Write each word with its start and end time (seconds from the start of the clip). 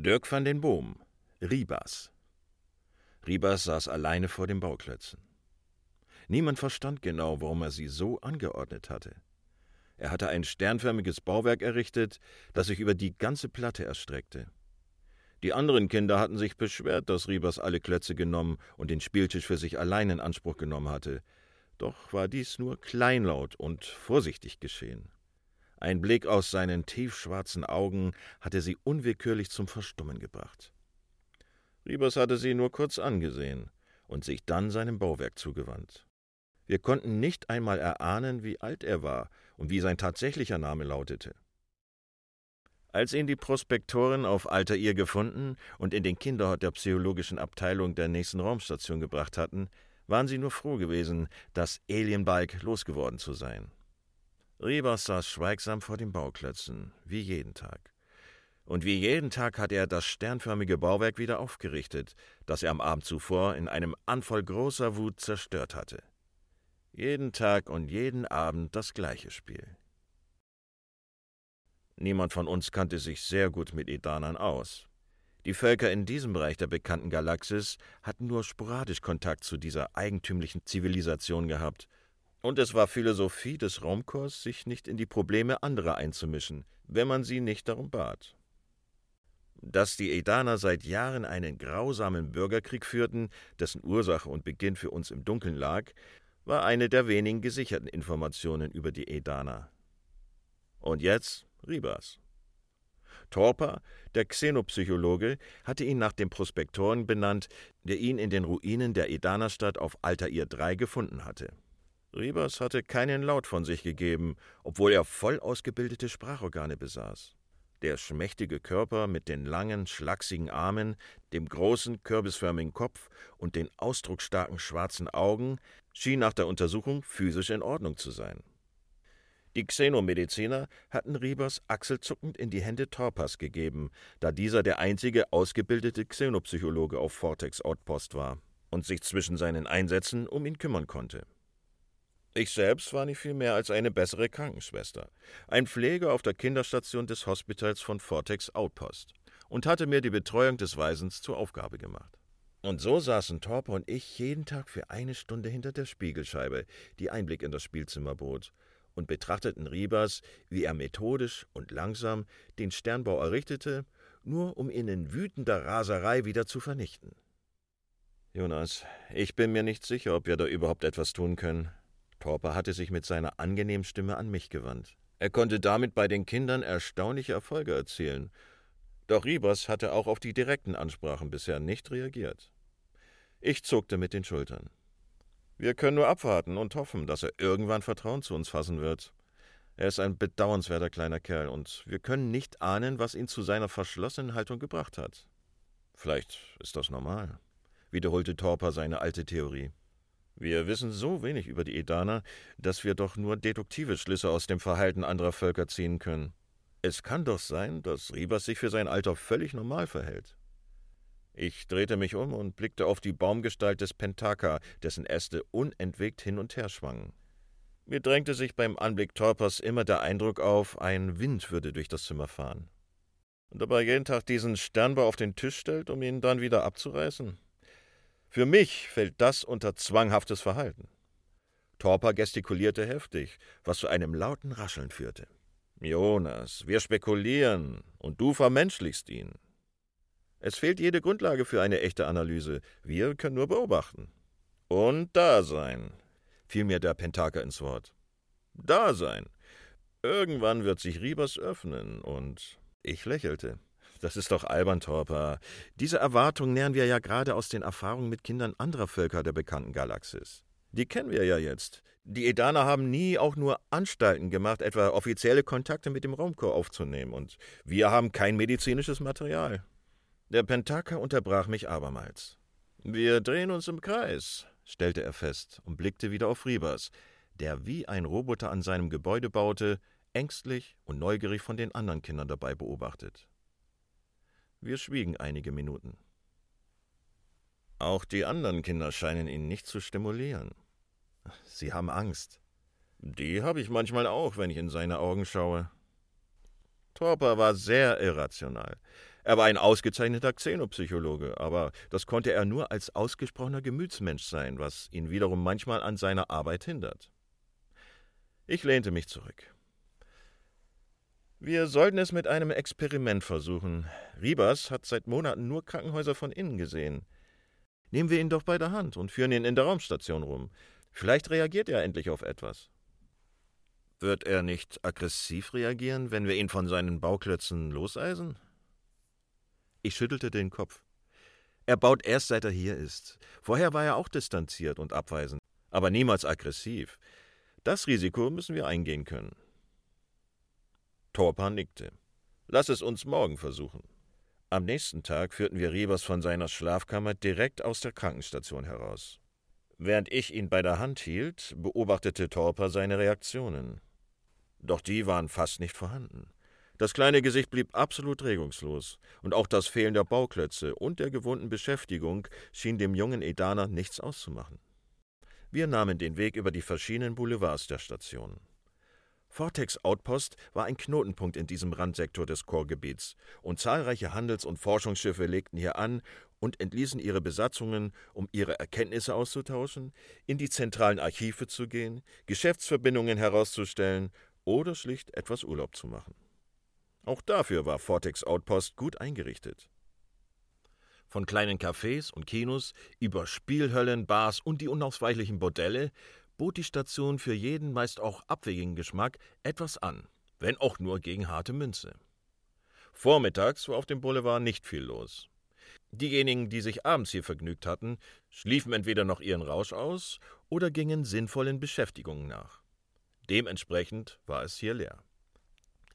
Dirk 0.00 0.30
van 0.30 0.44
den 0.44 0.60
Boom, 0.60 0.94
Ribas. 1.42 2.12
Ribas 3.26 3.64
saß 3.64 3.88
alleine 3.88 4.28
vor 4.28 4.46
den 4.46 4.60
Bauklötzen. 4.60 5.18
Niemand 6.28 6.60
verstand 6.60 7.02
genau, 7.02 7.40
warum 7.40 7.62
er 7.62 7.72
sie 7.72 7.88
so 7.88 8.20
angeordnet 8.20 8.90
hatte. 8.90 9.16
Er 9.96 10.12
hatte 10.12 10.28
ein 10.28 10.44
sternförmiges 10.44 11.20
Bauwerk 11.20 11.62
errichtet, 11.62 12.20
das 12.52 12.68
sich 12.68 12.78
über 12.78 12.94
die 12.94 13.18
ganze 13.18 13.48
Platte 13.48 13.84
erstreckte. 13.84 14.46
Die 15.42 15.52
anderen 15.52 15.88
Kinder 15.88 16.20
hatten 16.20 16.38
sich 16.38 16.56
beschwert, 16.56 17.10
dass 17.10 17.26
Ribas 17.26 17.58
alle 17.58 17.80
Klötze 17.80 18.14
genommen 18.14 18.58
und 18.76 18.92
den 18.92 19.00
Spieltisch 19.00 19.46
für 19.46 19.56
sich 19.56 19.80
allein 19.80 20.10
in 20.10 20.20
Anspruch 20.20 20.58
genommen 20.58 20.90
hatte. 20.90 21.24
Doch 21.76 22.12
war 22.12 22.28
dies 22.28 22.60
nur 22.60 22.80
kleinlaut 22.80 23.56
und 23.56 23.84
vorsichtig 23.84 24.60
geschehen. 24.60 25.10
Ein 25.80 26.00
Blick 26.00 26.26
aus 26.26 26.50
seinen 26.50 26.86
tiefschwarzen 26.86 27.64
Augen 27.64 28.12
hatte 28.40 28.60
sie 28.60 28.76
unwillkürlich 28.82 29.50
zum 29.50 29.68
Verstummen 29.68 30.18
gebracht. 30.18 30.72
Ribas 31.86 32.16
hatte 32.16 32.36
sie 32.36 32.54
nur 32.54 32.72
kurz 32.72 32.98
angesehen 32.98 33.70
und 34.06 34.24
sich 34.24 34.44
dann 34.44 34.70
seinem 34.70 34.98
Bauwerk 34.98 35.38
zugewandt. 35.38 36.06
Wir 36.66 36.78
konnten 36.78 37.20
nicht 37.20 37.48
einmal 37.48 37.78
erahnen, 37.78 38.42
wie 38.42 38.60
alt 38.60 38.84
er 38.84 39.02
war 39.02 39.30
und 39.56 39.70
wie 39.70 39.80
sein 39.80 39.96
tatsächlicher 39.96 40.58
Name 40.58 40.84
lautete. 40.84 41.34
Als 42.90 43.12
ihn 43.12 43.26
die 43.26 43.36
Prospektoren 43.36 44.24
auf 44.24 44.50
Alter 44.50 44.74
ihr 44.74 44.94
gefunden 44.94 45.56
und 45.78 45.94
in 45.94 46.02
den 46.02 46.18
Kinderhort 46.18 46.62
der 46.62 46.72
psychologischen 46.72 47.38
Abteilung 47.38 47.94
der 47.94 48.08
nächsten 48.08 48.40
Raumstation 48.40 49.00
gebracht 49.00 49.38
hatten, 49.38 49.68
waren 50.06 50.26
sie 50.26 50.38
nur 50.38 50.50
froh 50.50 50.76
gewesen, 50.76 51.28
das 51.52 51.80
Alienbike 51.88 52.62
losgeworden 52.62 53.18
zu 53.18 53.34
sein. 53.34 53.70
Ribas 54.60 55.04
saß 55.04 55.28
schweigsam 55.28 55.80
vor 55.80 55.96
den 55.96 56.10
Bauklötzen, 56.10 56.92
wie 57.04 57.20
jeden 57.20 57.54
Tag. 57.54 57.94
Und 58.64 58.84
wie 58.84 58.98
jeden 58.98 59.30
Tag 59.30 59.56
hat 59.56 59.70
er 59.70 59.86
das 59.86 60.04
sternförmige 60.04 60.76
Bauwerk 60.78 61.16
wieder 61.18 61.38
aufgerichtet, 61.38 62.14
das 62.44 62.64
er 62.64 62.72
am 62.72 62.80
Abend 62.80 63.04
zuvor 63.04 63.54
in 63.54 63.68
einem 63.68 63.94
Anfall 64.04 64.42
großer 64.42 64.96
Wut 64.96 65.20
zerstört 65.20 65.76
hatte. 65.76 66.02
Jeden 66.92 67.32
Tag 67.32 67.70
und 67.70 67.88
jeden 67.88 68.26
Abend 68.26 68.74
das 68.74 68.94
gleiche 68.94 69.30
Spiel. 69.30 69.76
Niemand 71.94 72.32
von 72.32 72.48
uns 72.48 72.72
kannte 72.72 72.98
sich 72.98 73.22
sehr 73.22 73.50
gut 73.50 73.72
mit 73.72 73.88
Edanern 73.88 74.36
aus. 74.36 74.86
Die 75.44 75.54
Völker 75.54 75.90
in 75.92 76.04
diesem 76.04 76.32
Bereich 76.32 76.56
der 76.56 76.66
bekannten 76.66 77.10
Galaxis 77.10 77.76
hatten 78.02 78.26
nur 78.26 78.42
sporadisch 78.42 79.00
Kontakt 79.00 79.44
zu 79.44 79.56
dieser 79.56 79.96
eigentümlichen 79.96 80.66
Zivilisation 80.66 81.46
gehabt 81.46 81.86
und 82.40 82.58
es 82.58 82.74
war 82.74 82.86
Philosophie 82.86 83.58
des 83.58 83.82
Raumkorps, 83.82 84.42
sich 84.42 84.66
nicht 84.66 84.88
in 84.88 84.96
die 84.96 85.06
Probleme 85.06 85.62
anderer 85.62 85.96
einzumischen, 85.96 86.64
wenn 86.86 87.08
man 87.08 87.24
sie 87.24 87.40
nicht 87.40 87.68
darum 87.68 87.90
bat. 87.90 88.36
Dass 89.60 89.96
die 89.96 90.12
Edaner 90.12 90.56
seit 90.56 90.84
Jahren 90.84 91.24
einen 91.24 91.58
grausamen 91.58 92.30
Bürgerkrieg 92.30 92.86
führten, 92.86 93.28
dessen 93.58 93.82
Ursache 93.84 94.28
und 94.28 94.44
Beginn 94.44 94.76
für 94.76 94.90
uns 94.90 95.10
im 95.10 95.24
Dunkeln 95.24 95.56
lag, 95.56 95.90
war 96.44 96.64
eine 96.64 96.88
der 96.88 97.08
wenigen 97.08 97.40
gesicherten 97.40 97.88
Informationen 97.88 98.70
über 98.70 98.92
die 98.92 99.08
Edaner. 99.08 99.68
Und 100.80 101.02
jetzt 101.02 101.46
Ribas. 101.66 102.20
Torper, 103.30 103.82
der 104.14 104.24
Xenopsychologe, 104.24 105.38
hatte 105.64 105.84
ihn 105.84 105.98
nach 105.98 106.12
dem 106.12 106.30
Prospektoren 106.30 107.06
benannt, 107.06 107.48
der 107.82 107.98
ihn 107.98 108.18
in 108.18 108.30
den 108.30 108.44
Ruinen 108.44 108.94
der 108.94 109.10
Edanerstadt 109.10 109.76
auf 109.76 109.98
Altair 110.02 110.46
III 110.50 110.76
gefunden 110.76 111.24
hatte. 111.24 111.52
Ribas 112.18 112.60
hatte 112.60 112.82
keinen 112.82 113.22
Laut 113.22 113.46
von 113.46 113.64
sich 113.64 113.84
gegeben, 113.84 114.34
obwohl 114.64 114.92
er 114.92 115.04
voll 115.04 115.38
ausgebildete 115.38 116.08
Sprachorgane 116.08 116.76
besaß. 116.76 117.36
Der 117.82 117.96
schmächtige 117.96 118.58
Körper 118.58 119.06
mit 119.06 119.28
den 119.28 119.44
langen, 119.44 119.86
schlachsigen 119.86 120.50
Armen, 120.50 120.96
dem 121.32 121.48
großen, 121.48 122.02
kürbisförmigen 122.02 122.72
Kopf 122.72 123.08
und 123.36 123.54
den 123.54 123.70
ausdrucksstarken 123.76 124.58
schwarzen 124.58 125.08
Augen 125.08 125.60
schien 125.92 126.18
nach 126.18 126.32
der 126.32 126.48
Untersuchung 126.48 127.04
physisch 127.04 127.50
in 127.50 127.62
Ordnung 127.62 127.96
zu 127.96 128.10
sein. 128.10 128.42
Die 129.54 129.64
Xenomediziner 129.64 130.66
hatten 130.90 131.14
Ribas 131.14 131.62
achselzuckend 131.68 132.36
in 132.36 132.50
die 132.50 132.60
Hände 132.60 132.90
Torpas 132.90 133.38
gegeben, 133.38 133.90
da 134.18 134.32
dieser 134.32 134.64
der 134.64 134.80
einzige 134.80 135.32
ausgebildete 135.32 136.04
Xenopsychologe 136.04 136.98
auf 136.98 137.12
Vortex 137.12 137.60
Outpost 137.60 138.14
war 138.14 138.38
und 138.70 138.84
sich 138.84 139.02
zwischen 139.02 139.36
seinen 139.36 139.68
Einsätzen 139.68 140.26
um 140.26 140.44
ihn 140.46 140.58
kümmern 140.58 140.88
konnte. 140.88 141.24
Ich 142.38 142.52
selbst 142.52 142.92
war 142.92 143.04
nicht 143.04 143.18
viel 143.18 143.34
mehr 143.34 143.54
als 143.54 143.68
eine 143.68 143.90
bessere 143.90 144.28
Krankenschwester, 144.28 145.10
ein 145.48 145.66
Pfleger 145.66 146.12
auf 146.12 146.22
der 146.22 146.34
Kinderstation 146.34 147.08
des 147.08 147.26
Hospitals 147.26 147.80
von 147.80 147.98
Vortex 147.98 148.54
Outpost 148.54 149.12
und 149.48 149.66
hatte 149.66 149.88
mir 149.88 150.00
die 150.00 150.10
Betreuung 150.10 150.56
des 150.56 150.76
Waisens 150.76 151.20
zur 151.20 151.36
Aufgabe 151.36 151.78
gemacht. 151.78 152.16
Und 152.62 152.80
so 152.80 153.00
saßen 153.00 153.40
Torpe 153.40 153.72
und 153.72 153.90
ich 153.90 154.20
jeden 154.20 154.44
Tag 154.44 154.70
für 154.70 154.88
eine 154.88 155.16
Stunde 155.16 155.48
hinter 155.48 155.72
der 155.72 155.84
Spiegelscheibe, 155.84 156.64
die 157.00 157.10
Einblick 157.10 157.42
in 157.42 157.50
das 157.50 157.64
Spielzimmer 157.64 158.14
bot, 158.14 158.52
und 158.94 159.08
betrachteten 159.08 159.66
Ribas, 159.66 160.20
wie 160.48 160.62
er 160.62 160.74
methodisch 160.74 161.44
und 161.54 161.72
langsam 161.72 162.24
den 162.60 162.70
Sternbau 162.70 163.20
errichtete, 163.20 163.84
nur 164.22 164.56
um 164.56 164.70
ihn 164.70 164.86
in 164.86 165.12
wütender 165.12 165.64
Raserei 165.64 166.24
wieder 166.24 166.46
zu 166.46 166.60
vernichten. 166.60 167.16
Jonas, 168.32 168.84
ich 169.12 169.34
bin 169.34 169.50
mir 169.50 169.64
nicht 169.64 169.84
sicher, 169.84 170.14
ob 170.14 170.28
wir 170.28 170.36
da 170.36 170.46
überhaupt 170.46 170.84
etwas 170.84 171.12
tun 171.12 171.34
können. 171.34 171.72
Torper 172.18 172.54
hatte 172.54 172.72
sich 172.72 172.90
mit 172.90 173.04
seiner 173.04 173.38
angenehmen 173.38 173.84
Stimme 173.84 174.16
an 174.16 174.30
mich 174.30 174.50
gewandt. 174.50 174.96
Er 175.18 175.30
konnte 175.30 175.60
damit 175.60 175.94
bei 175.94 176.08
den 176.08 176.26
Kindern 176.26 176.62
erstaunliche 176.62 177.32
Erfolge 177.32 177.74
erzielen. 177.74 178.30
Doch 179.06 179.24
Ribas 179.24 179.68
hatte 179.68 179.92
auch 179.92 180.06
auf 180.06 180.20
die 180.20 180.34
direkten 180.34 180.76
Ansprachen 180.76 181.30
bisher 181.30 181.60
nicht 181.60 181.90
reagiert. 181.90 182.52
Ich 183.40 183.64
zuckte 183.64 183.96
mit 183.96 184.12
den 184.12 184.24
Schultern. 184.24 184.70
Wir 185.56 185.74
können 185.74 185.96
nur 185.96 186.08
abwarten 186.08 186.56
und 186.56 186.74
hoffen, 186.76 187.06
dass 187.06 187.24
er 187.24 187.32
irgendwann 187.38 187.82
Vertrauen 187.82 188.22
zu 188.22 188.34
uns 188.34 188.48
fassen 188.48 188.80
wird. 188.80 189.12
Er 189.76 189.88
ist 189.88 190.00
ein 190.00 190.18
bedauernswerter 190.18 190.90
kleiner 190.90 191.20
Kerl 191.20 191.48
und 191.48 191.82
wir 191.86 191.98
können 191.98 192.30
nicht 192.30 192.62
ahnen, 192.62 192.98
was 192.98 193.14
ihn 193.14 193.28
zu 193.28 193.42
seiner 193.42 193.68
verschlossenen 193.68 194.34
Haltung 194.34 194.58
gebracht 194.58 194.98
hat. 194.98 195.26
Vielleicht 195.94 196.38
ist 196.60 196.76
das 196.76 196.90
normal, 196.90 197.40
wiederholte 197.90 198.36
Torper 198.36 198.70
seine 198.70 199.00
alte 199.00 199.24
Theorie. 199.24 199.72
Wir 200.40 200.68
wissen 200.68 200.92
so 200.92 201.22
wenig 201.22 201.48
über 201.48 201.64
die 201.64 201.76
Edaner, 201.76 202.22
dass 202.58 202.84
wir 202.84 202.94
doch 202.94 203.16
nur 203.16 203.36
deduktive 203.36 203.96
Schlüsse 203.96 204.30
aus 204.30 204.46
dem 204.46 204.60
Verhalten 204.60 205.02
anderer 205.02 205.32
Völker 205.32 205.66
ziehen 205.66 205.98
können. 205.98 206.32
Es 206.80 207.02
kann 207.02 207.24
doch 207.24 207.40
sein, 207.40 207.82
dass 207.82 208.14
Ribas 208.14 208.44
sich 208.44 208.56
für 208.56 208.70
sein 208.70 208.86
Alter 208.86 209.16
völlig 209.16 209.52
normal 209.52 209.88
verhält. 209.88 210.36
Ich 211.34 211.66
drehte 211.66 211.96
mich 211.96 212.14
um 212.14 212.32
und 212.32 212.54
blickte 212.54 212.86
auf 212.86 213.00
die 213.00 213.12
Baumgestalt 213.12 213.80
des 213.80 213.94
Pentaka, 213.94 214.60
dessen 214.82 215.06
Äste 215.06 215.42
unentwegt 215.50 216.20
hin 216.20 216.38
und 216.38 216.56
her 216.56 216.68
schwangen. 216.68 217.12
Mir 217.84 218.00
drängte 218.00 218.34
sich 218.34 218.54
beim 218.54 218.78
Anblick 218.78 219.16
Torpers 219.16 219.58
immer 219.58 219.84
der 219.84 220.02
Eindruck 220.02 220.38
auf, 220.38 220.80
ein 220.80 221.18
Wind 221.18 221.50
würde 221.50 221.72
durch 221.72 221.88
das 221.88 222.04
Zimmer 222.04 222.28
fahren. 222.28 222.68
Und 223.50 223.62
er 223.62 223.80
jeden 223.80 224.04
Tag 224.04 224.26
diesen 224.26 224.56
Sternbau 224.56 225.08
auf 225.08 225.16
den 225.16 225.34
Tisch 225.34 225.56
stellt, 225.56 225.90
um 225.90 226.02
ihn 226.02 226.20
dann 226.20 226.40
wieder 226.40 226.64
abzureißen? 226.64 227.38
Für 228.28 228.46
mich 228.46 228.88
fällt 228.88 229.20
das 229.20 229.42
unter 229.42 229.74
zwanghaftes 229.74 230.40
Verhalten. 230.40 230.88
Torper 231.78 232.12
gestikulierte 232.12 232.86
heftig, 232.86 233.38
was 233.64 233.78
zu 233.78 233.88
einem 233.88 234.14
lauten 234.14 234.52
Rascheln 234.52 234.90
führte. 234.90 235.26
Jonas, 235.80 236.66
wir 236.66 236.80
spekulieren 236.80 237.84
und 237.98 238.20
du 238.20 238.34
vermenschlichst 238.34 239.08
ihn. 239.08 239.32
Es 240.40 240.56
fehlt 240.56 240.80
jede 240.80 241.00
Grundlage 241.00 241.44
für 241.44 241.62
eine 241.62 241.80
echte 241.80 242.06
Analyse. 242.06 242.60
Wir 242.82 243.14
können 243.14 243.36
nur 243.36 243.48
beobachten. 243.48 244.12
Und 244.68 245.10
da 245.14 245.42
sein, 245.42 245.92
fiel 246.46 246.64
mir 246.64 246.80
der 246.80 246.94
Pentaker 246.94 247.42
ins 247.42 247.60
Wort. 247.60 247.94
Da 248.54 248.92
sein. 248.92 249.26
Irgendwann 250.02 250.64
wird 250.64 250.80
sich 250.80 251.00
Ribas 251.00 251.38
öffnen 251.38 252.00
und 252.00 252.58
ich 252.82 253.04
lächelte. 253.04 253.58
Das 254.00 254.16
ist 254.16 254.30
doch 254.30 254.44
albern, 254.44 254.80
Torper. 254.80 255.40
Diese 255.76 255.98
Erwartung 255.98 256.52
nähern 256.52 256.74
wir 256.74 256.86
ja 256.86 256.98
gerade 256.98 257.34
aus 257.34 257.48
den 257.48 257.62
Erfahrungen 257.62 258.08
mit 258.08 258.22
Kindern 258.22 258.54
anderer 258.58 258.86
Völker 258.86 259.22
der 259.22 259.32
bekannten 259.32 259.72
Galaxis. 259.72 260.44
Die 260.72 260.86
kennen 260.86 261.10
wir 261.10 261.24
ja 261.24 261.38
jetzt. 261.38 261.82
Die 262.04 262.26
Edaner 262.26 262.64
haben 262.64 262.90
nie 262.90 263.18
auch 263.18 263.36
nur 263.36 263.60
Anstalten 263.70 264.30
gemacht, 264.30 264.62
etwa 264.62 264.88
offizielle 264.88 265.42
Kontakte 265.42 265.90
mit 265.90 266.04
dem 266.04 266.14
Raumkorps 266.14 266.54
aufzunehmen, 266.54 267.12
und 267.12 267.36
wir 267.64 267.90
haben 267.90 268.12
kein 268.12 268.36
medizinisches 268.36 269.00
Material. 269.00 269.62
Der 270.30 270.42
Pentaka 270.42 270.96
unterbrach 270.96 271.48
mich 271.48 271.68
abermals. 271.68 272.38
Wir 272.82 273.20
drehen 273.20 273.50
uns 273.50 273.68
im 273.68 273.80
Kreis, 273.80 274.46
stellte 274.64 275.02
er 275.02 275.12
fest 275.12 275.60
und 275.64 275.76
blickte 275.76 276.10
wieder 276.10 276.28
auf 276.28 276.46
Ribas, 276.46 276.90
der 277.34 277.66
wie 277.66 277.88
ein 277.88 278.04
Roboter 278.04 278.50
an 278.50 278.62
seinem 278.62 278.88
Gebäude 278.88 279.28
baute, 279.30 279.80
ängstlich 280.12 280.76
und 280.84 280.98
neugierig 280.98 281.42
von 281.42 281.56
den 281.56 281.74
anderen 281.74 282.02
Kindern 282.02 282.28
dabei 282.28 282.54
beobachtet. 282.54 283.28
Wir 284.60 284.76
schwiegen 284.76 285.16
einige 285.16 285.52
Minuten. 285.52 285.96
Auch 287.78 288.04
die 288.04 288.24
anderen 288.24 288.62
Kinder 288.62 288.90
scheinen 288.90 289.28
ihn 289.28 289.46
nicht 289.46 289.66
zu 289.66 289.80
stimulieren. 289.80 290.50
Sie 291.44 291.72
haben 291.72 291.90
Angst. 291.90 292.40
Die 292.98 293.42
habe 293.42 293.60
ich 293.60 293.70
manchmal 293.70 294.06
auch, 294.06 294.36
wenn 294.36 294.50
ich 294.50 294.56
in 294.56 294.68
seine 294.68 294.98
Augen 294.98 295.24
schaue. 295.24 295.70
Torper 296.94 297.38
war 297.38 297.54
sehr 297.54 298.00
irrational. 298.00 298.76
Er 299.22 299.36
war 299.36 299.44
ein 299.44 299.58
ausgezeichneter 299.58 300.32
Xenopsychologe, 300.32 301.38
aber 301.38 301.70
das 301.90 302.06
konnte 302.06 302.32
er 302.32 302.44
nur 302.44 302.72
als 302.72 302.94
ausgesprochener 302.96 303.62
Gemütsmensch 303.62 304.24
sein, 304.24 304.58
was 304.58 304.88
ihn 304.90 305.10
wiederum 305.10 305.44
manchmal 305.44 305.82
an 305.82 305.96
seiner 305.96 306.30
Arbeit 306.30 306.64
hindert. 306.64 307.12
Ich 308.48 308.64
lehnte 308.64 308.90
mich 308.90 309.06
zurück. 309.06 309.54
Wir 311.40 311.68
sollten 311.68 311.98
es 311.98 312.10
mit 312.10 312.26
einem 312.26 312.50
Experiment 312.50 313.22
versuchen. 313.22 313.86
Ribas 314.20 314.72
hat 314.72 314.84
seit 314.84 315.06
Monaten 315.06 315.46
nur 315.46 315.64
Krankenhäuser 315.64 316.16
von 316.16 316.32
innen 316.32 316.58
gesehen. 316.58 317.06
Nehmen 317.92 318.10
wir 318.10 318.20
ihn 318.20 318.28
doch 318.28 318.42
bei 318.42 318.58
der 318.58 318.72
Hand 318.72 318.96
und 318.96 319.12
führen 319.12 319.30
ihn 319.30 319.44
in 319.44 319.54
der 319.54 319.64
Raumstation 319.64 320.24
rum. 320.24 320.50
Vielleicht 320.90 321.30
reagiert 321.30 321.68
er 321.68 321.84
endlich 321.84 322.10
auf 322.10 322.22
etwas. 322.22 322.70
Wird 324.00 324.24
er 324.24 324.42
nicht 324.42 324.84
aggressiv 324.84 325.54
reagieren, 325.54 326.10
wenn 326.10 326.26
wir 326.26 326.34
ihn 326.34 326.48
von 326.48 326.66
seinen 326.66 327.00
Bauklötzen 327.00 327.70
loseisen? 327.70 328.36
Ich 329.82 329.94
schüttelte 329.94 330.32
den 330.32 330.50
Kopf. 330.50 330.82
Er 331.66 331.76
baut 331.76 332.04
erst 332.04 332.28
seit 332.28 332.44
er 332.44 332.50
hier 332.50 332.76
ist. 332.76 333.16
Vorher 333.42 333.72
war 333.72 333.84
er 333.84 333.96
auch 333.96 334.08
distanziert 334.08 334.80
und 334.80 334.92
abweisend, 334.92 335.40
aber 335.70 335.90
niemals 335.90 336.24
aggressiv. 336.24 336.98
Das 337.62 337.86
Risiko 337.86 338.28
müssen 338.28 338.56
wir 338.56 338.66
eingehen 338.66 339.04
können. 339.04 339.36
Torpa 341.12 341.50
nickte. 341.50 341.92
Lass 342.46 342.68
es 342.68 342.82
uns 342.82 343.04
morgen 343.04 343.36
versuchen. 343.36 343.82
Am 344.50 344.64
nächsten 344.64 345.02
Tag 345.02 345.34
führten 345.34 345.58
wir 345.58 345.72
Rebers 345.72 346.02
von 346.02 346.22
seiner 346.22 346.48
Schlafkammer 346.48 347.14
direkt 347.14 347.62
aus 347.62 347.80
der 347.80 347.92
Krankenstation 347.92 348.64
heraus. 348.64 349.20
Während 349.76 350.10
ich 350.10 350.32
ihn 350.34 350.48
bei 350.48 350.62
der 350.62 350.78
Hand 350.78 350.98
hielt, 351.00 351.54
beobachtete 351.56 352.28
Torpa 352.28 352.70
seine 352.70 352.98
Reaktionen. 352.98 353.80
Doch 354.60 354.80
die 354.80 355.06
waren 355.06 355.28
fast 355.28 355.60
nicht 355.60 355.76
vorhanden. 355.76 356.30
Das 356.78 356.94
kleine 356.94 357.22
Gesicht 357.22 357.50
blieb 357.50 357.74
absolut 357.74 358.22
regungslos, 358.22 358.98
und 359.22 359.34
auch 359.34 359.46
das 359.46 359.66
Fehlen 359.66 359.94
der 359.94 360.04
Bauklötze 360.04 360.74
und 360.74 361.00
der 361.00 361.10
gewohnten 361.10 361.48
Beschäftigung 361.48 362.26
schien 362.52 362.78
dem 362.78 362.94
jungen 362.94 363.20
Edaner 363.20 363.66
nichts 363.66 364.00
auszumachen. 364.00 364.60
Wir 365.50 365.66
nahmen 365.66 365.98
den 365.98 366.16
Weg 366.16 366.36
über 366.36 366.50
die 366.50 366.62
verschiedenen 366.62 367.14
Boulevards 367.14 367.66
der 367.66 367.78
Station. 367.78 368.40
Vortex 369.28 369.78
Outpost 369.84 370.36
war 370.52 370.64
ein 370.64 370.76
Knotenpunkt 370.76 371.36
in 371.36 371.46
diesem 371.46 371.72
Randsektor 371.72 372.26
des 372.26 372.46
Chorgebiets, 372.46 373.14
und 373.42 373.60
zahlreiche 373.60 374.14
Handels- 374.14 374.44
und 374.44 374.58
Forschungsschiffe 374.58 375.26
legten 375.26 375.58
hier 375.58 375.76
an 375.78 376.02
und 376.40 376.60
entließen 376.60 377.00
ihre 377.00 377.20
Besatzungen, 377.20 377.92
um 378.14 378.28
ihre 378.32 378.58
Erkenntnisse 378.58 379.14
auszutauschen, 379.14 379.92
in 380.26 380.38
die 380.38 380.48
zentralen 380.48 380.98
Archive 380.98 381.46
zu 381.46 381.68
gehen, 381.68 382.02
Geschäftsverbindungen 382.26 383.18
herauszustellen 383.18 384.10
oder 384.44 384.74
schlicht 384.74 385.14
etwas 385.14 385.44
Urlaub 385.44 385.76
zu 385.76 385.86
machen. 385.86 386.14
Auch 387.04 387.20
dafür 387.22 387.66
war 387.66 387.78
Vortex 387.78 388.24
Outpost 388.24 388.76
gut 388.76 389.00
eingerichtet. 389.00 389.68
Von 391.08 391.24
kleinen 391.24 391.58
Cafés 391.58 392.12
und 392.12 392.26
Kinos 392.26 392.74
über 392.98 393.26
Spielhöllen, 393.26 394.06
Bars 394.06 394.40
und 394.40 394.60
die 394.60 394.68
unausweichlichen 394.68 395.38
Bordelle 395.38 395.90
bot 396.38 396.56
die 396.56 396.64
Station 396.64 397.18
für 397.18 397.34
jeden 397.34 397.72
meist 397.72 398.00
auch 398.00 398.22
abwegigen 398.28 398.76
Geschmack 398.76 399.18
etwas 399.42 399.76
an, 399.76 400.08
wenn 400.38 400.56
auch 400.56 400.78
nur 400.78 401.00
gegen 401.00 401.28
harte 401.28 401.52
Münze. 401.52 401.94
Vormittags 402.94 403.68
war 403.68 403.76
auf 403.76 403.86
dem 403.86 404.00
Boulevard 404.00 404.42
nicht 404.42 404.66
viel 404.66 404.82
los. 404.82 405.28
Diejenigen, 405.90 406.48
die 406.48 406.60
sich 406.60 406.86
abends 406.86 407.10
hier 407.10 407.22
vergnügt 407.22 407.66
hatten, 407.66 407.98
schliefen 408.30 408.72
entweder 408.72 409.04
noch 409.04 409.20
ihren 409.20 409.42
Rausch 409.42 409.72
aus 409.72 410.18
oder 410.48 410.70
gingen 410.70 411.04
sinnvollen 411.04 411.60
Beschäftigungen 411.60 412.26
nach. 412.26 412.62
Dementsprechend 413.28 414.18
war 414.26 414.42
es 414.42 414.56
hier 414.56 414.74
leer. 414.74 415.02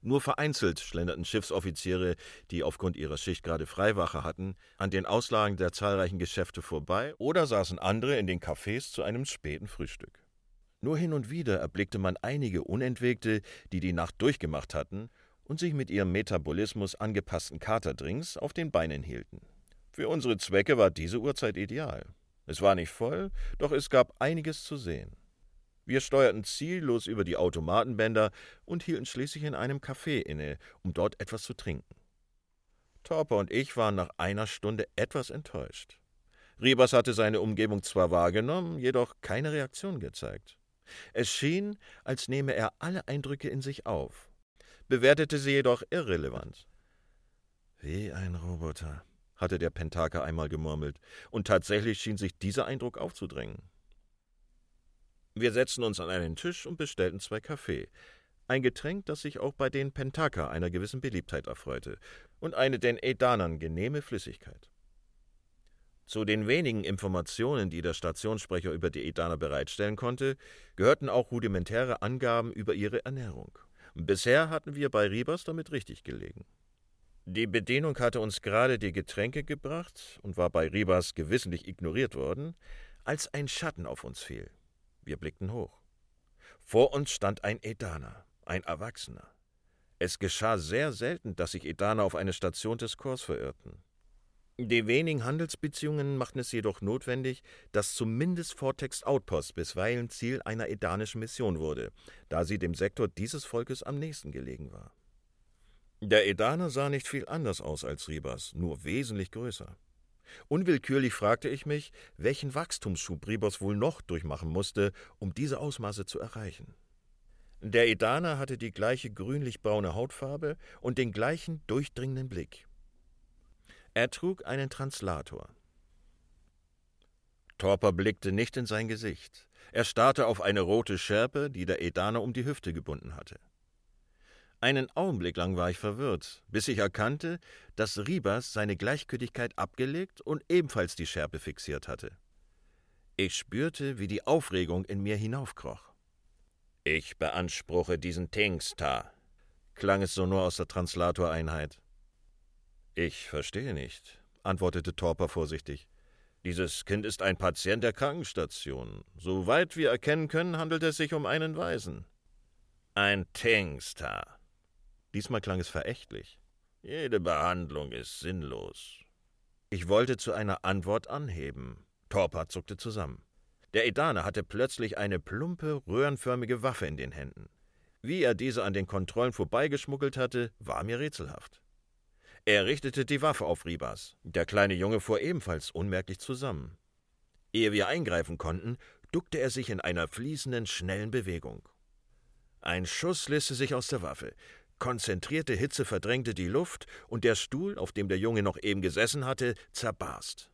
Nur 0.01 0.19
vereinzelt 0.19 0.81
schlenderten 0.81 1.23
Schiffsoffiziere, 1.23 2.15
die 2.51 2.63
aufgrund 2.63 2.97
ihrer 2.97 3.17
Schicht 3.17 3.43
gerade 3.43 3.65
Freiwache 3.65 4.23
hatten, 4.23 4.55
an 4.77 4.91
den 4.91 5.05
Auslagen 5.05 5.55
der 5.55 5.71
zahlreichen 5.71 6.19
Geschäfte 6.19 6.61
vorbei 6.61 7.15
oder 7.17 7.47
saßen 7.47 7.79
andere 7.79 8.17
in 8.17 8.27
den 8.27 8.41
Cafés 8.41 8.91
zu 8.91 9.03
einem 9.03 9.25
späten 9.25 9.67
Frühstück. 9.67 10.22
Nur 10.83 10.97
hin 10.97 11.13
und 11.13 11.29
wieder 11.29 11.59
erblickte 11.59 11.97
man 11.97 12.17
einige 12.21 12.61
Unentwegte, 12.61 13.41
die 13.71 13.79
die 13.79 13.93
Nacht 13.93 14.15
durchgemacht 14.17 14.73
hatten 14.73 15.09
und 15.45 15.57
sich 15.57 15.73
mit 15.73 15.89
ihrem 15.89 16.11
Metabolismus 16.11 16.95
angepassten 16.95 17.57
Katerdrinks 17.57 18.35
auf 18.35 18.51
den 18.51 18.69
Beinen 18.69 19.01
hielten. 19.01 19.39
Für 19.93 20.09
unsere 20.09 20.35
Zwecke 20.35 20.77
war 20.77 20.91
diese 20.91 21.21
Uhrzeit 21.21 21.55
ideal. 21.55 22.03
Es 22.47 22.61
war 22.61 22.75
nicht 22.75 22.89
voll, 22.89 23.31
doch 23.59 23.71
es 23.71 23.89
gab 23.89 24.13
einiges 24.19 24.65
zu 24.65 24.75
sehen. 24.75 25.15
Wir 25.85 26.01
steuerten 26.01 26.43
ziellos 26.43 27.07
über 27.07 27.23
die 27.23 27.37
Automatenbänder 27.37 28.31
und 28.65 28.83
hielten 28.83 29.05
schließlich 29.05 29.45
in 29.45 29.55
einem 29.55 29.77
Café 29.77 30.19
inne, 30.19 30.57
um 30.81 30.93
dort 30.93 31.17
etwas 31.21 31.43
zu 31.43 31.53
trinken. 31.53 31.95
Torper 33.03 33.37
und 33.37 33.53
ich 33.53 33.77
waren 33.77 33.95
nach 33.95 34.09
einer 34.17 34.47
Stunde 34.47 34.89
etwas 34.97 35.29
enttäuscht. 35.29 35.97
Ribas 36.61 36.91
hatte 36.91 37.13
seine 37.13 37.39
Umgebung 37.39 37.83
zwar 37.83 38.11
wahrgenommen, 38.11 38.79
jedoch 38.79 39.15
keine 39.21 39.53
Reaktion 39.53 40.01
gezeigt. 40.01 40.57
Es 41.13 41.29
schien, 41.29 41.77
als 42.03 42.27
nehme 42.27 42.53
er 42.53 42.73
alle 42.79 43.07
Eindrücke 43.07 43.49
in 43.49 43.61
sich 43.61 43.85
auf, 43.85 44.31
bewertete 44.87 45.37
sie 45.37 45.51
jedoch 45.51 45.83
irrelevant. 45.89 46.67
Wie 47.79 48.11
ein 48.11 48.35
Roboter, 48.35 49.03
hatte 49.35 49.59
der 49.59 49.69
Pentaka 49.69 50.23
einmal 50.23 50.49
gemurmelt, 50.49 50.99
und 51.31 51.47
tatsächlich 51.47 51.99
schien 51.99 52.17
sich 52.17 52.37
dieser 52.37 52.65
Eindruck 52.65 52.97
aufzudrängen. 52.97 53.69
Wir 55.35 55.51
setzten 55.51 55.83
uns 55.83 55.99
an 55.99 56.09
einen 56.09 56.35
Tisch 56.35 56.65
und 56.65 56.77
bestellten 56.77 57.19
zwei 57.19 57.39
Kaffee, 57.39 57.89
ein 58.47 58.61
Getränk, 58.61 59.05
das 59.05 59.21
sich 59.21 59.39
auch 59.39 59.53
bei 59.53 59.69
den 59.69 59.91
Pentaka 59.91 60.49
einer 60.49 60.69
gewissen 60.69 61.01
Beliebtheit 61.01 61.47
erfreute, 61.47 61.97
und 62.39 62.53
eine 62.53 62.77
den 62.77 62.97
Edanern 63.01 63.57
genehme 63.57 64.01
Flüssigkeit. 64.01 64.69
Zu 66.05 66.25
den 66.25 66.47
wenigen 66.47 66.83
Informationen, 66.83 67.69
die 67.69 67.81
der 67.81 67.93
Stationssprecher 67.93 68.71
über 68.71 68.89
die 68.89 69.07
Edaner 69.07 69.37
bereitstellen 69.37 69.95
konnte, 69.95 70.37
gehörten 70.75 71.09
auch 71.09 71.31
rudimentäre 71.31 72.01
Angaben 72.01 72.51
über 72.51 72.73
ihre 72.73 73.05
Ernährung. 73.05 73.57
Bisher 73.95 74.49
hatten 74.49 74.75
wir 74.75 74.89
bei 74.89 75.07
Ribas 75.07 75.43
damit 75.43 75.71
richtig 75.71 76.03
gelegen. 76.03 76.45
Die 77.25 77.47
Bedienung 77.47 77.97
hatte 77.99 78.19
uns 78.19 78.41
gerade 78.41 78.77
die 78.77 78.91
Getränke 78.91 79.43
gebracht 79.45 80.19
und 80.23 80.35
war 80.35 80.49
bei 80.49 80.67
Ribas 80.67 81.13
gewissentlich 81.15 81.67
ignoriert 81.67 82.15
worden, 82.15 82.55
als 83.05 83.33
ein 83.33 83.47
Schatten 83.47 83.85
auf 83.85 84.03
uns 84.03 84.19
fiel. 84.19 84.49
Wir 85.03 85.15
blickten 85.17 85.53
hoch. 85.53 85.81
Vor 86.59 86.93
uns 86.93 87.11
stand 87.11 87.43
ein 87.43 87.59
Edaner, 87.61 88.25
ein 88.45 88.63
Erwachsener. 88.63 89.27
Es 89.99 90.19
geschah 90.19 90.57
sehr 90.57 90.91
selten, 90.91 91.35
dass 91.35 91.51
sich 91.51 91.65
Edaner 91.65 92.03
auf 92.03 92.15
eine 92.15 92.33
Station 92.33 92.77
des 92.77 92.97
Korps 92.97 93.21
verirrten. 93.21 93.81
Die 94.59 94.85
wenigen 94.85 95.23
Handelsbeziehungen 95.23 96.15
machten 96.15 96.37
es 96.37 96.51
jedoch 96.51 96.81
notwendig, 96.81 97.41
dass 97.71 97.95
zumindest 97.95 98.53
Vortex 98.53 99.01
Outpost 99.01 99.55
bisweilen 99.55 100.09
Ziel 100.09 100.43
einer 100.43 100.69
edanischen 100.69 101.19
Mission 101.19 101.57
wurde, 101.57 101.91
da 102.29 102.45
sie 102.45 102.59
dem 102.59 102.75
Sektor 102.75 103.07
dieses 103.07 103.45
Volkes 103.45 103.81
am 103.81 103.97
nächsten 103.97 104.31
gelegen 104.31 104.71
war. 104.71 104.93
Der 106.01 106.27
Edaner 106.27 106.69
sah 106.69 106.89
nicht 106.89 107.07
viel 107.07 107.27
anders 107.27 107.61
aus 107.61 107.83
als 107.83 108.07
Ribas, 108.09 108.53
nur 108.53 108.83
wesentlich 108.83 109.31
größer. 109.31 109.75
Unwillkürlich 110.49 111.13
fragte 111.13 111.49
ich 111.49 111.65
mich, 111.65 111.91
welchen 112.17 112.53
Wachstumsschub 112.53 113.25
Ribos 113.27 113.59
wohl 113.59 113.75
noch 113.75 114.01
durchmachen 114.01 114.49
musste, 114.49 114.91
um 115.17 115.33
diese 115.33 115.59
Ausmaße 115.59 116.05
zu 116.05 116.19
erreichen. 116.19 116.75
Der 117.61 117.87
Edaner 117.87 118.37
hatte 118.37 118.57
die 118.57 118.71
gleiche 118.71 119.09
grünlich-braune 119.09 119.95
Hautfarbe 119.95 120.57
und 120.81 120.99
den 120.99 121.11
gleichen 121.11 121.61
durchdringenden 121.65 122.29
Blick. 122.29 122.67
Er 123.93 124.09
trug 124.09 124.45
einen 124.45 124.69
Translator. 124.69 125.49
Torper 127.57 127.93
blickte 127.93 128.31
nicht 128.31 128.57
in 128.57 128.65
sein 128.65 128.87
Gesicht. 128.87 129.47
Er 129.71 129.83
starrte 129.83 130.27
auf 130.27 130.41
eine 130.41 130.61
rote 130.61 130.97
Schärpe, 130.97 131.49
die 131.49 131.65
der 131.65 131.81
Edaner 131.81 132.21
um 132.21 132.33
die 132.33 132.45
Hüfte 132.45 132.73
gebunden 132.73 133.15
hatte. 133.15 133.39
Einen 134.59 134.89
Augenblick 134.95 135.37
lang 135.37 135.57
war 135.57 135.69
ich 135.69 135.77
verwirrt, 135.77 136.41
bis 136.47 136.67
ich 136.67 136.77
erkannte, 136.77 137.39
dass 137.75 137.97
Ribas 137.97 138.53
seine 138.53 138.77
Gleichgültigkeit 138.77 139.57
abgelegt 139.57 140.21
und 140.21 140.43
ebenfalls 140.49 140.95
die 140.95 141.05
Schärpe 141.05 141.39
fixiert 141.39 141.87
hatte. 141.87 142.17
Ich 143.15 143.35
spürte, 143.35 143.99
wie 143.99 144.07
die 144.07 144.25
Aufregung 144.25 144.85
in 144.85 145.01
mir 145.01 145.17
hinaufkroch. 145.17 145.93
Ich 146.83 147.17
beanspruche 147.17 147.99
diesen 147.99 148.31
Tingstar, 148.31 149.13
klang 149.75 150.01
es 150.01 150.15
sonor 150.15 150.43
aus 150.43 150.57
der 150.57 150.67
Translatoreinheit. 150.67 151.77
Ich 152.95 153.27
verstehe 153.27 153.73
nicht, 153.73 154.21
antwortete 154.43 154.95
Torper 154.95 155.27
vorsichtig. 155.27 155.87
Dieses 156.43 156.85
Kind 156.85 157.05
ist 157.05 157.21
ein 157.21 157.37
Patient 157.37 157.83
der 157.83 157.93
Krankenstation. 157.93 159.03
Soweit 159.15 159.77
wir 159.77 159.89
erkennen 159.89 160.27
können, 160.27 160.57
handelt 160.57 160.83
es 160.83 160.97
sich 160.97 161.13
um 161.13 161.25
einen 161.25 161.55
Waisen. 161.55 162.05
Ein 162.93 163.25
Tingstar, 163.33 164.39
Diesmal 165.13 165.41
klang 165.41 165.59
es 165.59 165.69
verächtlich. 165.69 166.39
Jede 166.81 167.19
Behandlung 167.19 167.91
ist 167.91 168.19
sinnlos. 168.19 168.99
Ich 169.69 169.87
wollte 169.87 170.17
zu 170.17 170.33
einer 170.33 170.65
Antwort 170.65 171.07
anheben. 171.07 171.85
Torpa 172.09 172.47
zuckte 172.49 172.77
zusammen. 172.77 173.23
Der 173.73 173.87
Edane 173.87 174.25
hatte 174.25 174.43
plötzlich 174.43 174.97
eine 174.97 175.19
plumpe, 175.19 175.81
röhrenförmige 175.87 176.63
Waffe 176.63 176.87
in 176.87 176.97
den 176.97 177.11
Händen. 177.11 177.49
Wie 178.01 178.23
er 178.23 178.33
diese 178.33 178.63
an 178.63 178.73
den 178.73 178.87
Kontrollen 178.87 179.33
vorbeigeschmuggelt 179.33 180.17
hatte, 180.17 180.51
war 180.59 180.83
mir 180.83 180.99
rätselhaft. 180.99 181.62
Er 182.45 182.65
richtete 182.65 183.05
die 183.05 183.21
Waffe 183.21 183.45
auf 183.45 183.65
Ribas. 183.65 184.17
Der 184.23 184.45
kleine 184.45 184.73
Junge 184.73 184.99
fuhr 184.99 185.21
ebenfalls 185.21 185.71
unmerklich 185.71 186.19
zusammen. 186.19 186.77
Ehe 187.53 187.71
wir 187.71 187.87
eingreifen 187.87 188.37
konnten, 188.37 188.77
duckte 189.13 189.37
er 189.37 189.49
sich 189.49 189.69
in 189.69 189.79
einer 189.79 190.09
fließenden, 190.09 190.65
schnellen 190.65 191.09
Bewegung. 191.09 191.69
Ein 192.59 192.85
Schuss 192.85 193.29
löste 193.29 193.55
sich 193.55 193.73
aus 193.73 193.87
der 193.87 194.01
Waffe. 194.01 194.33
Konzentrierte 194.77 195.53
Hitze 195.53 195.85
verdrängte 195.85 196.33
die 196.33 196.47
Luft 196.47 196.85
und 197.07 197.23
der 197.23 197.35
Stuhl, 197.35 197.77
auf 197.77 197.93
dem 197.93 198.09
der 198.09 198.17
Junge 198.17 198.43
noch 198.43 198.57
eben 198.61 198.81
gesessen 198.81 199.23
hatte, 199.23 199.55
zerbarst. 199.71 200.49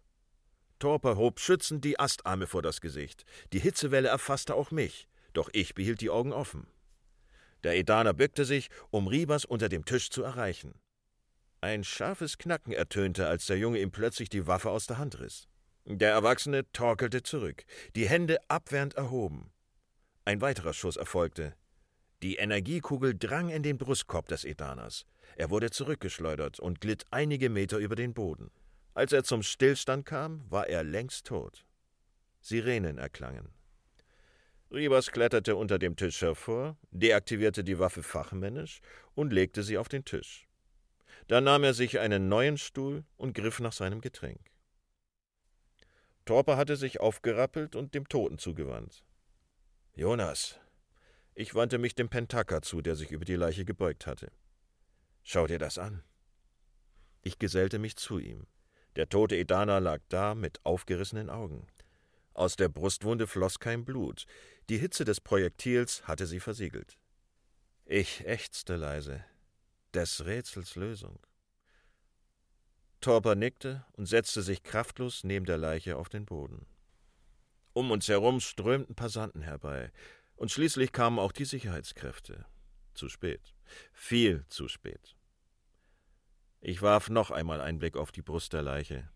Torper 0.78 1.18
hob 1.18 1.40
schützend 1.40 1.84
die 1.86 2.00
Astarme 2.00 2.46
vor 2.46 2.62
das 2.62 2.82
Gesicht. 2.82 3.26
Die 3.52 3.60
Hitzewelle 3.60 4.10
erfasste 4.10 4.54
auch 4.54 4.70
mich, 4.70 5.08
doch 5.34 5.50
ich 5.54 5.74
behielt 5.74 6.02
die 6.02 6.12
Augen 6.12 6.34
offen. 6.34 6.68
Der 7.64 7.76
Edaner 7.76 8.14
bückte 8.14 8.46
sich, 8.46 8.70
um 8.92 9.08
Ribas 9.08 9.44
unter 9.44 9.70
dem 9.70 9.86
Tisch 9.86 10.12
zu 10.12 10.22
erreichen. 10.22 10.80
Ein 11.62 11.84
scharfes 11.84 12.38
Knacken 12.38 12.72
ertönte, 12.72 13.28
als 13.28 13.46
der 13.46 13.58
Junge 13.58 13.80
ihm 13.80 13.92
plötzlich 13.92 14.30
die 14.30 14.48
Waffe 14.48 14.70
aus 14.70 14.88
der 14.88 14.98
Hand 14.98 15.20
riss. 15.20 15.48
Der 15.86 16.12
Erwachsene 16.12 16.72
torkelte 16.72 17.22
zurück, 17.22 17.66
die 17.96 18.08
Hände 18.08 18.38
abwehrend 18.48 18.94
erhoben. 18.94 19.52
Ein 20.24 20.40
weiterer 20.40 20.74
Schuss 20.74 20.96
erfolgte. 20.96 21.56
Die 22.22 22.36
Energiekugel 22.36 23.18
drang 23.18 23.50
in 23.50 23.64
den 23.64 23.78
Brustkorb 23.78 24.28
des 24.28 24.46
Edaners. 24.46 25.06
Er 25.36 25.50
wurde 25.50 25.70
zurückgeschleudert 25.70 26.60
und 26.60 26.80
glitt 26.80 27.06
einige 27.12 27.50
Meter 27.50 27.78
über 27.78 27.96
den 27.96 28.14
Boden. 28.14 28.52
Als 28.94 29.12
er 29.12 29.24
zum 29.24 29.44
Stillstand 29.44 30.06
kam, 30.06 30.44
war 30.50 30.68
er 30.68 30.84
längst 30.84 31.28
tot. 31.28 31.66
Sirenen 32.42 32.98
erklangen. 32.98 33.50
Ribas 34.72 35.12
kletterte 35.12 35.56
unter 35.56 35.80
dem 35.80 35.96
Tisch 35.96 36.22
hervor, 36.22 36.78
deaktivierte 36.92 37.64
die 37.64 37.80
Waffe 37.80 38.04
fachmännisch 38.04 38.82
und 39.16 39.34
legte 39.34 39.64
sie 39.64 39.78
auf 39.78 39.90
den 39.90 40.06
Tisch. 40.06 40.49
Dann 41.30 41.44
nahm 41.44 41.64
er 41.64 41.76
sich 41.76 42.00
einen 42.00 42.28
neuen 42.28 42.58
Stuhl 42.58 43.06
und 43.16 43.36
griff 43.36 43.60
nach 43.60 43.72
seinem 43.72 44.02
Getränk. 44.02 44.50
Torper 46.26 46.58
hatte 46.58 46.76
sich 46.76 47.00
aufgerappelt 47.00 47.76
und 47.76 47.94
dem 47.94 48.10
Toten 48.10 48.40
zugewandt. 48.40 49.06
Jonas, 49.94 50.60
ich 51.36 51.54
wandte 51.54 51.78
mich 51.78 51.94
dem 51.94 52.10
Pentaka 52.10 52.64
zu, 52.64 52.82
der 52.82 52.96
sich 52.96 53.12
über 53.12 53.26
die 53.26 53.36
Leiche 53.36 53.64
gebeugt 53.64 54.08
hatte. 54.08 54.32
Schau 55.22 55.46
dir 55.46 55.60
das 55.60 55.78
an. 55.78 56.04
Ich 57.22 57.38
gesellte 57.38 57.78
mich 57.78 57.96
zu 57.96 58.18
ihm. 58.18 58.48
Der 58.96 59.08
tote 59.08 59.38
Edana 59.38 59.78
lag 59.78 60.02
da 60.10 60.34
mit 60.34 60.66
aufgerissenen 60.66 61.30
Augen. 61.30 61.68
Aus 62.34 62.56
der 62.56 62.70
Brustwunde 62.70 63.28
floss 63.28 63.60
kein 63.60 63.86
Blut. 63.86 64.26
Die 64.68 64.80
Hitze 64.80 65.06
des 65.06 65.22
Projektils 65.22 66.08
hatte 66.08 66.26
sie 66.26 66.40
versiegelt. 66.40 66.98
Ich 67.86 68.26
ächzte 68.26 68.78
leise 68.78 69.24
des 69.94 70.26
Rätsels 70.26 70.76
Lösung. 70.76 71.20
Torper 73.02 73.36
nickte 73.36 73.86
und 73.94 74.08
setzte 74.08 74.42
sich 74.42 74.64
kraftlos 74.64 75.24
neben 75.24 75.46
der 75.46 75.58
Leiche 75.58 75.96
auf 75.98 76.10
den 76.10 76.26
Boden. 76.26 76.66
Um 77.74 77.92
uns 77.92 78.08
herum 78.08 78.40
strömten 78.40 78.96
Passanten 78.96 79.42
herbei, 79.42 79.92
und 80.36 80.52
schließlich 80.52 80.92
kamen 80.92 81.20
auch 81.20 81.32
die 81.32 81.46
Sicherheitskräfte. 81.46 82.46
Zu 82.94 83.10
spät. 83.10 83.54
Viel 83.94 84.46
zu 84.48 84.68
spät. 84.68 85.16
Ich 86.62 86.82
warf 86.82 87.10
noch 87.10 87.32
einmal 87.32 87.62
einen 87.62 87.80
Blick 87.80 87.96
auf 87.96 88.12
die 88.12 88.22
Brust 88.22 88.54
der 88.54 88.62
Leiche. 88.62 89.10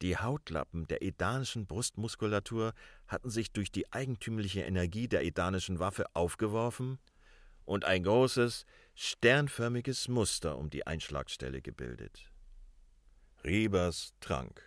Die 0.00 0.16
Hautlappen 0.16 0.86
der 0.86 1.02
edanischen 1.02 1.66
Brustmuskulatur 1.66 2.72
hatten 3.08 3.30
sich 3.30 3.52
durch 3.52 3.72
die 3.72 3.92
eigentümliche 3.92 4.62
Energie 4.62 5.08
der 5.08 5.24
edanischen 5.24 5.80
Waffe 5.80 6.06
aufgeworfen 6.14 6.98
und 7.68 7.84
ein 7.84 8.02
großes, 8.02 8.64
sternförmiges 8.94 10.08
Muster 10.08 10.56
um 10.56 10.70
die 10.70 10.86
Einschlagstelle 10.86 11.60
gebildet. 11.60 12.32
Riebers 13.44 14.14
trank. 14.20 14.62